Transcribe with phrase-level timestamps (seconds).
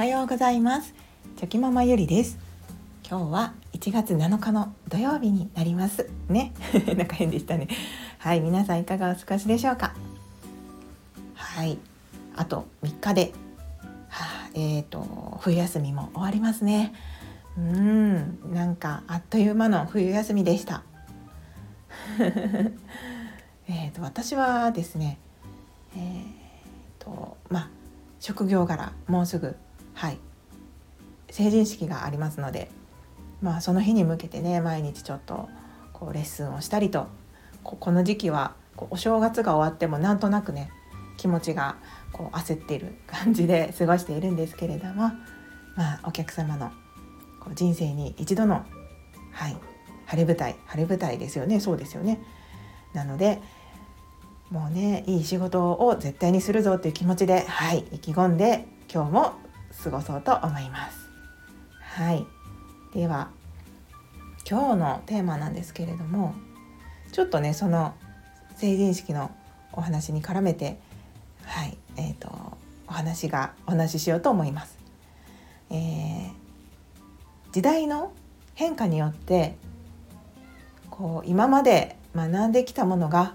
[0.00, 0.94] はようございます。
[1.36, 2.38] チョキママゆりです。
[3.06, 6.08] 今日は1月7日の土曜日になります。
[6.30, 6.54] ね。
[6.96, 7.68] なんか変でしたね。
[8.16, 8.40] はい。
[8.40, 9.92] 皆さんいかがお過ごしでしょうか？
[11.34, 11.76] はい。
[12.34, 13.34] あと3日で。
[14.08, 16.94] はあ、えーと冬休みも終わりますね。
[17.58, 18.38] うん。
[18.54, 20.82] なんかあっという間の冬休みでした。
[23.68, 25.18] えと私はですね
[25.94, 26.24] えー
[27.04, 27.68] とまあ
[28.18, 29.56] 職業柄もうすぐ
[30.00, 30.18] はい
[31.30, 32.70] 成人式がありますので
[33.42, 35.50] まあその日に向けてね毎日ちょっと
[35.92, 37.06] こうレッスンをしたりと
[37.62, 40.70] この時期はこうお正月が終わってもなんとなくね
[41.18, 41.76] 気持ちが
[42.12, 46.70] こう焦っている感じで 過ごしているんですけれども、まあ、お客様の
[47.38, 48.64] こう人生に一度の、
[49.32, 49.56] はい、
[50.06, 52.22] 晴れ舞台晴れ舞台ですよねそうですよね。
[52.94, 53.42] なので
[54.50, 59.49] もうねいい仕事を絶対にするぞっていう気持ちではい意気込んで今日も
[59.84, 61.08] 過ごそうと思います。
[61.80, 62.26] はい
[62.94, 63.30] では
[64.48, 66.34] 今日のテーマなんですけれども
[67.12, 67.94] ちょっとねその
[68.56, 69.30] 成人式の
[69.72, 70.78] お話に絡めて
[71.44, 72.28] はいえーと、
[72.86, 74.78] お話がお話ししようと思います。
[75.70, 76.30] えー、
[77.52, 78.12] 時代の
[78.54, 79.56] 変化によって
[80.90, 83.34] こう今まで学んできたものが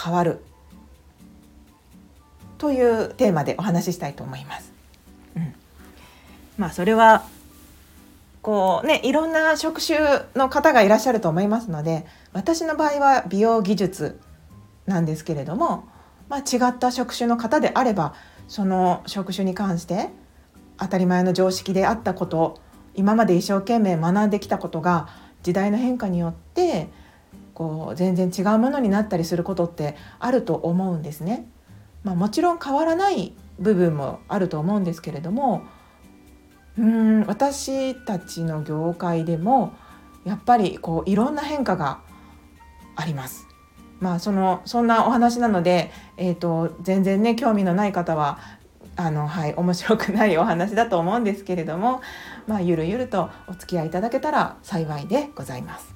[0.00, 0.44] 変わる
[2.58, 4.71] というテーマでお話ししたいと思います。
[6.58, 7.24] まあそれは
[8.42, 9.98] こうねいろんな職種
[10.34, 14.20] の方がいらっしゃると思いますので私の場合は美容技術
[14.86, 15.88] なんですけれども、
[16.28, 18.14] まあ、違った職種の方であれば
[18.48, 20.10] その職種に関して
[20.76, 22.60] 当たり前の常識であったこと
[22.94, 25.08] 今まで一生懸命学んできたことが
[25.42, 26.88] 時代の変化によって
[27.54, 31.46] こう全然違うものになったりすることってあると思うんですね。
[32.02, 35.62] まあ、もちろん変わらない部分もあると思うんですけれども
[36.78, 39.74] うん私たちの業界でも
[40.24, 42.00] やっぱりこういろんな変化が
[42.96, 43.46] あります。
[44.00, 48.38] まあそのそんなお話なので、えーと、全然ね興味のない方は
[48.96, 52.02] あのはい面白くないお話だと思うんですけれども、
[52.46, 55.94] まあ、ゆるゆるとお付き合いいただけたら幸いでございます。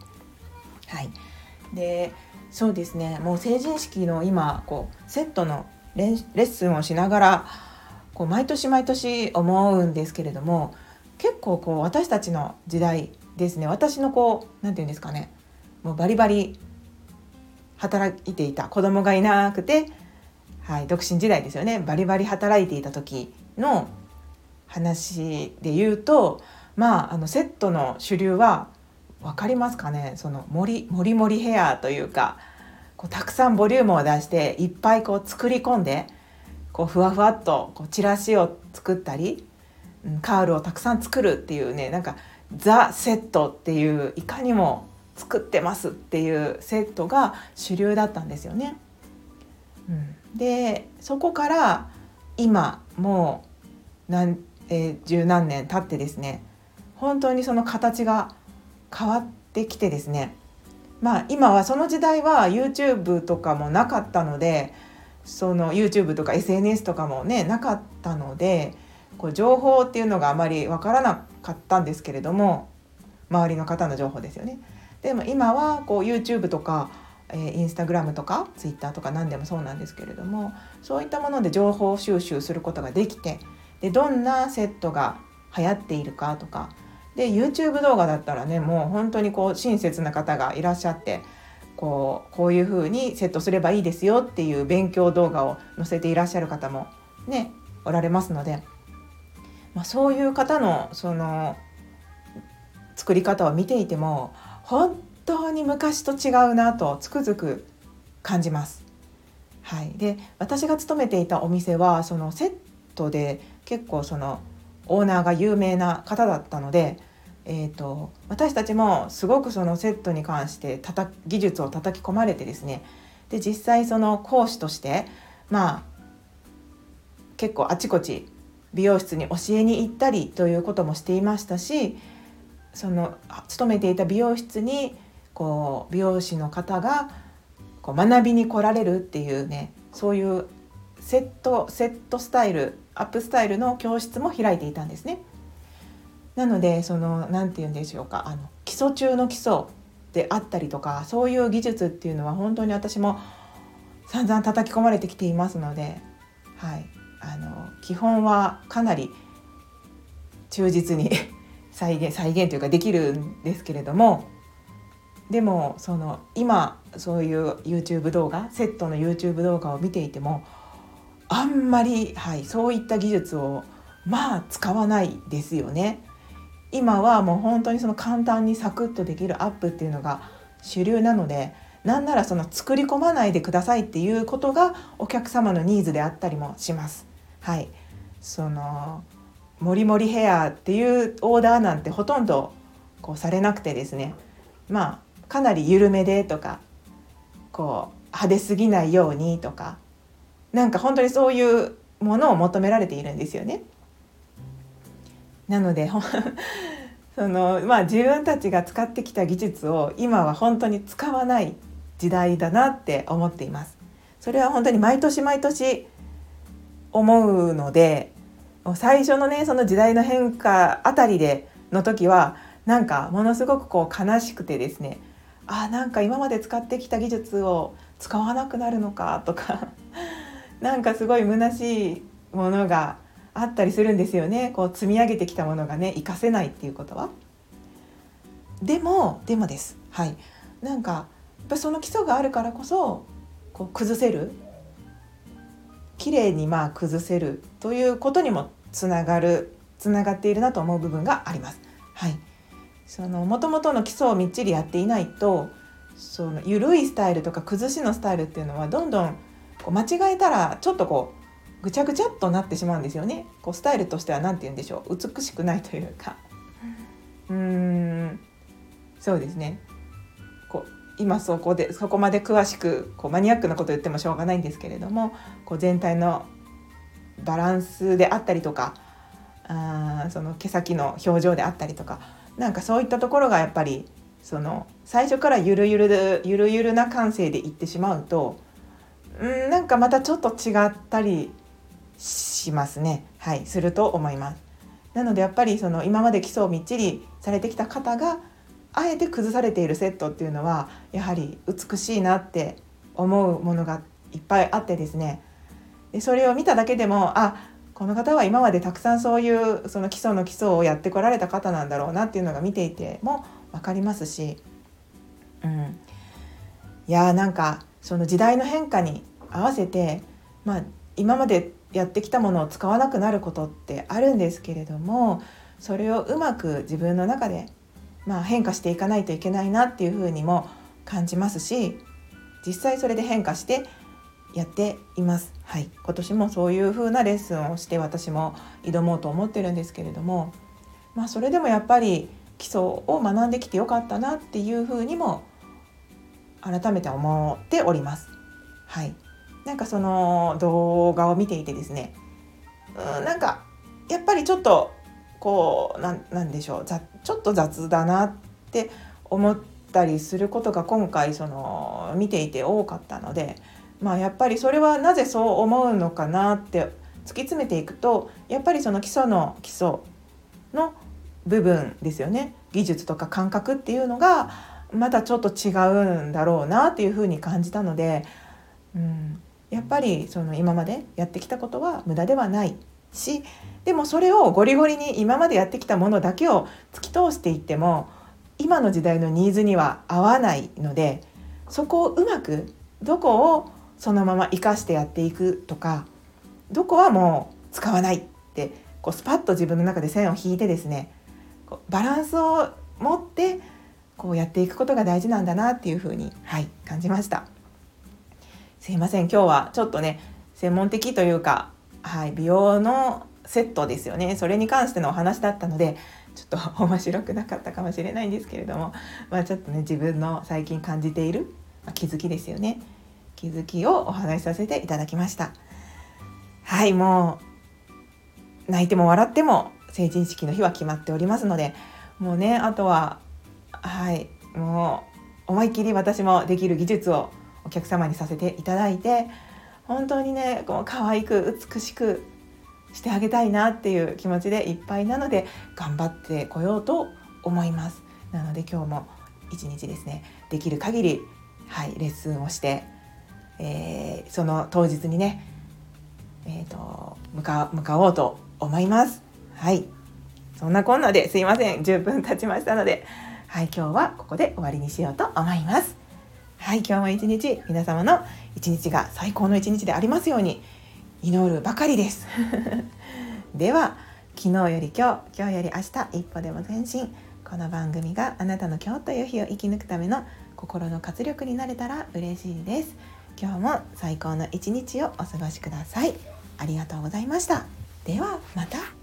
[0.86, 1.10] はい、
[1.74, 2.12] で
[2.50, 7.46] そうですねもう成人式の今こうセットのレッスンをしながら
[8.16, 10.74] こう毎年毎年思うんですけれども
[11.18, 13.66] 結構こう私たちの時代ですね。
[13.66, 15.30] 私のこう何て言うんですかね。
[15.82, 16.58] もうバリバリ
[17.76, 19.90] 働いていた子供がいなくて、
[20.62, 21.78] はい、独身時代ですよね。
[21.78, 23.86] バリバリ働いていた時の
[24.66, 26.40] 話で言うと
[26.74, 28.68] まああのセットの主流は
[29.22, 30.14] 分かりますかね。
[30.16, 32.38] そのモリモリモリヘアというか
[32.96, 36.06] こうたくさんボリュームを出していっぱいこう作り込んで
[36.76, 39.46] こうふわふわっとこうチラシを作ったり
[40.20, 42.16] カールをたくさん作るっていうねなんか
[42.54, 48.76] ザ・セットっていういかにも作ってますっていうセットが主流だったんですよね。
[49.88, 51.88] うん、でそこから
[52.36, 53.46] 今も
[54.10, 54.38] う何、
[54.68, 56.42] えー、十何年経ってですね
[56.96, 58.34] 本当にその形が
[58.94, 60.34] 変わってきてですね
[61.00, 64.74] まあ今はその時代は YouTube とかもなかったので
[65.26, 68.74] その YouTube とか SNS とかもねなかったので
[69.18, 72.68] こう情報っていうのがあまり分からなかったんですけれども
[73.28, 74.58] 周りの方の情報ですよね。
[75.02, 76.90] でも今はこう YouTube とか
[77.28, 83.40] えー、インスタグラムとかツイッターとか何でもそうなんですけれどもそういったもので情報収集することができて
[83.80, 85.18] でどんなセットが
[85.56, 86.70] 流行っているかとか
[87.16, 91.22] で YouTube 動画だったらねもう本当にこう親切な方がいらっしゃって
[91.76, 96.86] こうこういうふうにセットすればいいですよっていう勉強動画を載せていらっしゃる方も
[97.26, 97.52] ね
[97.84, 98.62] おられますので、
[99.74, 101.56] まあ、そういう方のその
[102.96, 107.66] 作り方を見ていても本当に昔と違うなとつくづく
[108.22, 108.84] 感じます。
[109.62, 112.52] はい、で私が勤めていたお店はそのセッ
[112.94, 114.40] トで結構その
[114.86, 116.98] オーナーが有名な方だったので、
[117.48, 122.82] えーと、私たちもすごくそのセットに関してたた技術を叩き込まれてですね
[123.30, 125.06] で実際その講師として
[125.48, 125.82] まあ
[127.36, 128.26] 結構あちこち
[128.74, 131.96] 美容室に教えに行ったりということもしていましたし
[132.74, 133.16] その
[133.46, 134.96] 勤めていた美容室に
[135.32, 137.10] こう美容師の方が
[137.80, 140.46] こう学びに来られるっていうねそういう
[140.98, 145.18] セットセットスタイルアップスタイルの教室も開いていたんですね。
[146.36, 149.64] なのでその何て言うんでしょうかあの基礎中の基礎
[150.12, 153.18] であったりとかそういう技術っていうのは本当に私も
[154.06, 156.00] 散々叩き込まれてきていますので、
[156.56, 156.86] はい、
[157.20, 159.10] あの基本はかなり
[160.50, 161.10] 忠実に
[161.72, 164.24] 再現再現というかできるんですけれども
[165.30, 170.44] でもその今そういう YouTube 動画セットの YouTube 動画を見ていても
[171.28, 173.64] あんまり、はい、そういった技術を
[174.06, 176.00] まあ使わないですよね。
[176.72, 180.20] 今はもう本当にその簡単にサクッとできるアップっていうのが
[180.62, 181.54] 主流なので
[181.84, 187.06] なんならその作り込まないでくださいっていうことがお客様のニーズであったりもします。
[187.40, 187.68] はい、
[188.20, 189.04] その
[189.60, 192.52] もりもりヘアっていうオーダーなんてほとんど
[193.00, 194.14] こうされなくてですね
[194.68, 196.58] まあかなり緩めでとか
[197.52, 199.78] こう派手すぎないようにとか
[200.52, 203.62] なんか本当にそういうものを求められているんですよね。
[205.48, 205.90] なので
[207.14, 211.54] そのまあ自分たちが使ってきた技術を今は本当に使わない
[211.98, 213.76] 時代だなって思っています。
[214.20, 215.86] それは本当に毎年毎年
[216.92, 218.12] 思うので
[218.74, 224.98] 最初のねその時代の変化あたりでの時はなんかものすごくこう悲しくてですね
[225.46, 229.68] あなんか今まで使ってきた技術を使わなくなるのかとか
[230.60, 232.02] なんかすごい虚しい
[232.32, 232.96] ものが
[233.38, 234.50] あったりするんですよね。
[234.54, 237.10] こう積み上げてきたものがね活かせないっていうことは。
[238.62, 239.76] でもでもです。
[239.90, 240.16] はい。
[240.62, 241.00] なんかや
[241.44, 243.04] っぱその基礎があるからこそ
[243.52, 244.32] こう崩せる。
[245.98, 251.60] 綺麗にまあ崩せるということにもつながるつながっているなと思う部分があります。
[251.94, 252.18] はい、
[252.86, 255.48] その元々の基礎をみっちりやっていないと
[255.96, 259.16] その緩いスタイルとか崩しのスタイルっていうのはどんどん
[259.62, 261.25] こう間違えたらちょっとこう
[261.62, 263.26] ぐちゃぐちゃっとなってしまうんですよね。
[263.42, 264.96] こうスタイルとしては何て言うんでしょう。
[264.96, 266.16] 美しくないというか。
[267.28, 268.20] うーん。
[269.00, 269.60] そうですね。
[270.48, 275.14] こう今そこでそこまで詳しくこうマニアックなこと言ってもしょうがないんですけれども
[275.44, 276.24] こう全体の
[277.24, 278.74] バランスであったりとか
[279.48, 282.00] あその毛先の表情であったりとか
[282.36, 283.86] なんかそういったところがやっぱり
[284.22, 288.38] その最初からゆるゆるゆるゆるな感性でいってしまうと
[289.20, 291.30] うんなんかまたちょっと違ったり
[291.98, 293.06] しますね。
[293.18, 294.42] はいすると思います。
[294.94, 298.18] なのでやっぱりその今まで基礎をみっちりされてきた方が
[298.72, 302.56] あえて崩されているセットっていうのはやはり美しいなって
[302.94, 303.82] 思うものが
[304.12, 305.22] いっぱいあってですね。
[305.92, 307.36] でそれを見ただけでもあ
[307.74, 314.38] この方は今までたくさんそういうその基礎の基礎をやってこられた方なんだろうなっていうのが見ていても分かりますし、
[315.44, 315.78] うん、
[316.86, 320.02] いやーなんかその時代の変化に合わせて、
[320.44, 320.62] まあ、
[320.96, 325.22] 今までやってきたものを使わなくなることってあるんですけれども
[325.58, 327.48] それをうまく自分の中で
[328.06, 330.48] まあ、変化していかないといけないなっていうふうにも
[330.84, 331.78] 感じますし
[332.46, 333.64] 実際それで変化して
[334.34, 335.32] やっています。
[335.44, 340.32] はい、今年もそういう風なレッスンをして私も挑もうと思ってるんですけれども、
[340.94, 342.08] まあ、それでもやっぱり
[342.38, 345.22] 基礎を学んできてよかったなっていう風にも
[346.42, 348.08] 改めて思っております。
[348.66, 348.94] はい、
[349.46, 351.94] なんかその動画を見ていてですね
[352.76, 353.44] うんなんか
[353.88, 354.72] やっぱりちょっと
[355.20, 358.14] こうなんでしょうちょっと雑だなっ
[358.50, 358.70] て
[359.04, 359.38] 思っ
[359.72, 363.36] たりすることが今回その見ていて多かったので、
[363.80, 366.72] まあ、やっぱりそれはなぜそう思うのかなって
[367.06, 369.78] 突き詰めていくとやっぱりその基礎の基礎
[370.52, 370.74] の
[371.26, 372.34] 部分ですよね。
[372.52, 374.30] 技術とか感覚っていうのが
[374.72, 378.04] またちょっと違うんだろうなっていうふうに感じたので、
[378.74, 382.56] うん、やっぱりその今までやってきたことは無駄ではない
[382.92, 383.22] し
[383.64, 387.88] でもそれをゴリゴリに今までやってきたものだけを突き通していっても
[388.38, 391.02] 今の時代のニーズには合わないので
[391.48, 395.86] そこをうまくどこをそのまま生かしてやっていくとか
[396.50, 398.02] どこはもう使わないっ
[398.34, 400.92] てこうスパッと自分の中で線を引いてですね
[401.68, 403.40] バランスを持って
[403.96, 407.26] こうやっていくことが大事なんだなっていうふうに、はい、感じました。
[408.66, 410.00] すいません今日はちょっとね
[410.34, 414.16] 専門的というか、はい、美容のセットですよね。
[414.16, 415.76] それに関してのお話だったので
[416.16, 418.72] ちょっと 面白くなかったかもしれないんですけれども、
[419.08, 421.32] まあ、ちょっとね自分の最近感じている、
[421.64, 422.60] ま、気づきですよね。
[423.14, 425.30] 気づきをお話しさせていただきました。
[426.42, 427.20] はいも
[428.48, 431.54] う泣いても笑っても成人式の日は決まっておりますので
[432.00, 432.98] もうねあとは
[433.52, 434.82] はいも
[435.28, 437.10] う思いっきり私もできる技術を
[437.60, 439.08] 客様にさせていただいて
[439.64, 442.04] 本当にねこう可愛く美しく
[442.72, 446.88] してあげたいなっていう気持ちでいっぱいなので頑張ってこようと
[447.22, 447.82] 思います。
[448.12, 448.86] なので今日も
[449.32, 451.00] 一日ですねできる限り
[451.48, 452.64] はいレッスンをして、
[453.38, 455.32] えー、その当日にね
[456.28, 459.02] えーと、向か向かおうと思います。
[459.36, 459.64] はい。
[460.36, 461.62] そんなこんなですいません。
[461.62, 462.84] 10分経ちましたので
[463.28, 465.85] はい今日はここで終わりにしようと思います。
[466.46, 470.40] はい今日も一日皆様の一日が最高の一日でありますように
[471.02, 472.06] 祈るばかりです。
[473.34, 473.76] では
[474.14, 476.94] 昨日より今日今日より明日一歩でも前進。
[477.28, 480.04] この番組があなたの今日という日を生き抜くための
[480.36, 482.76] 心の活力になれたら嬉しいです。
[483.20, 485.94] 今日も最高の一日をお過ごしください。
[486.38, 487.44] ありがとうございました。
[487.84, 488.75] ではまた。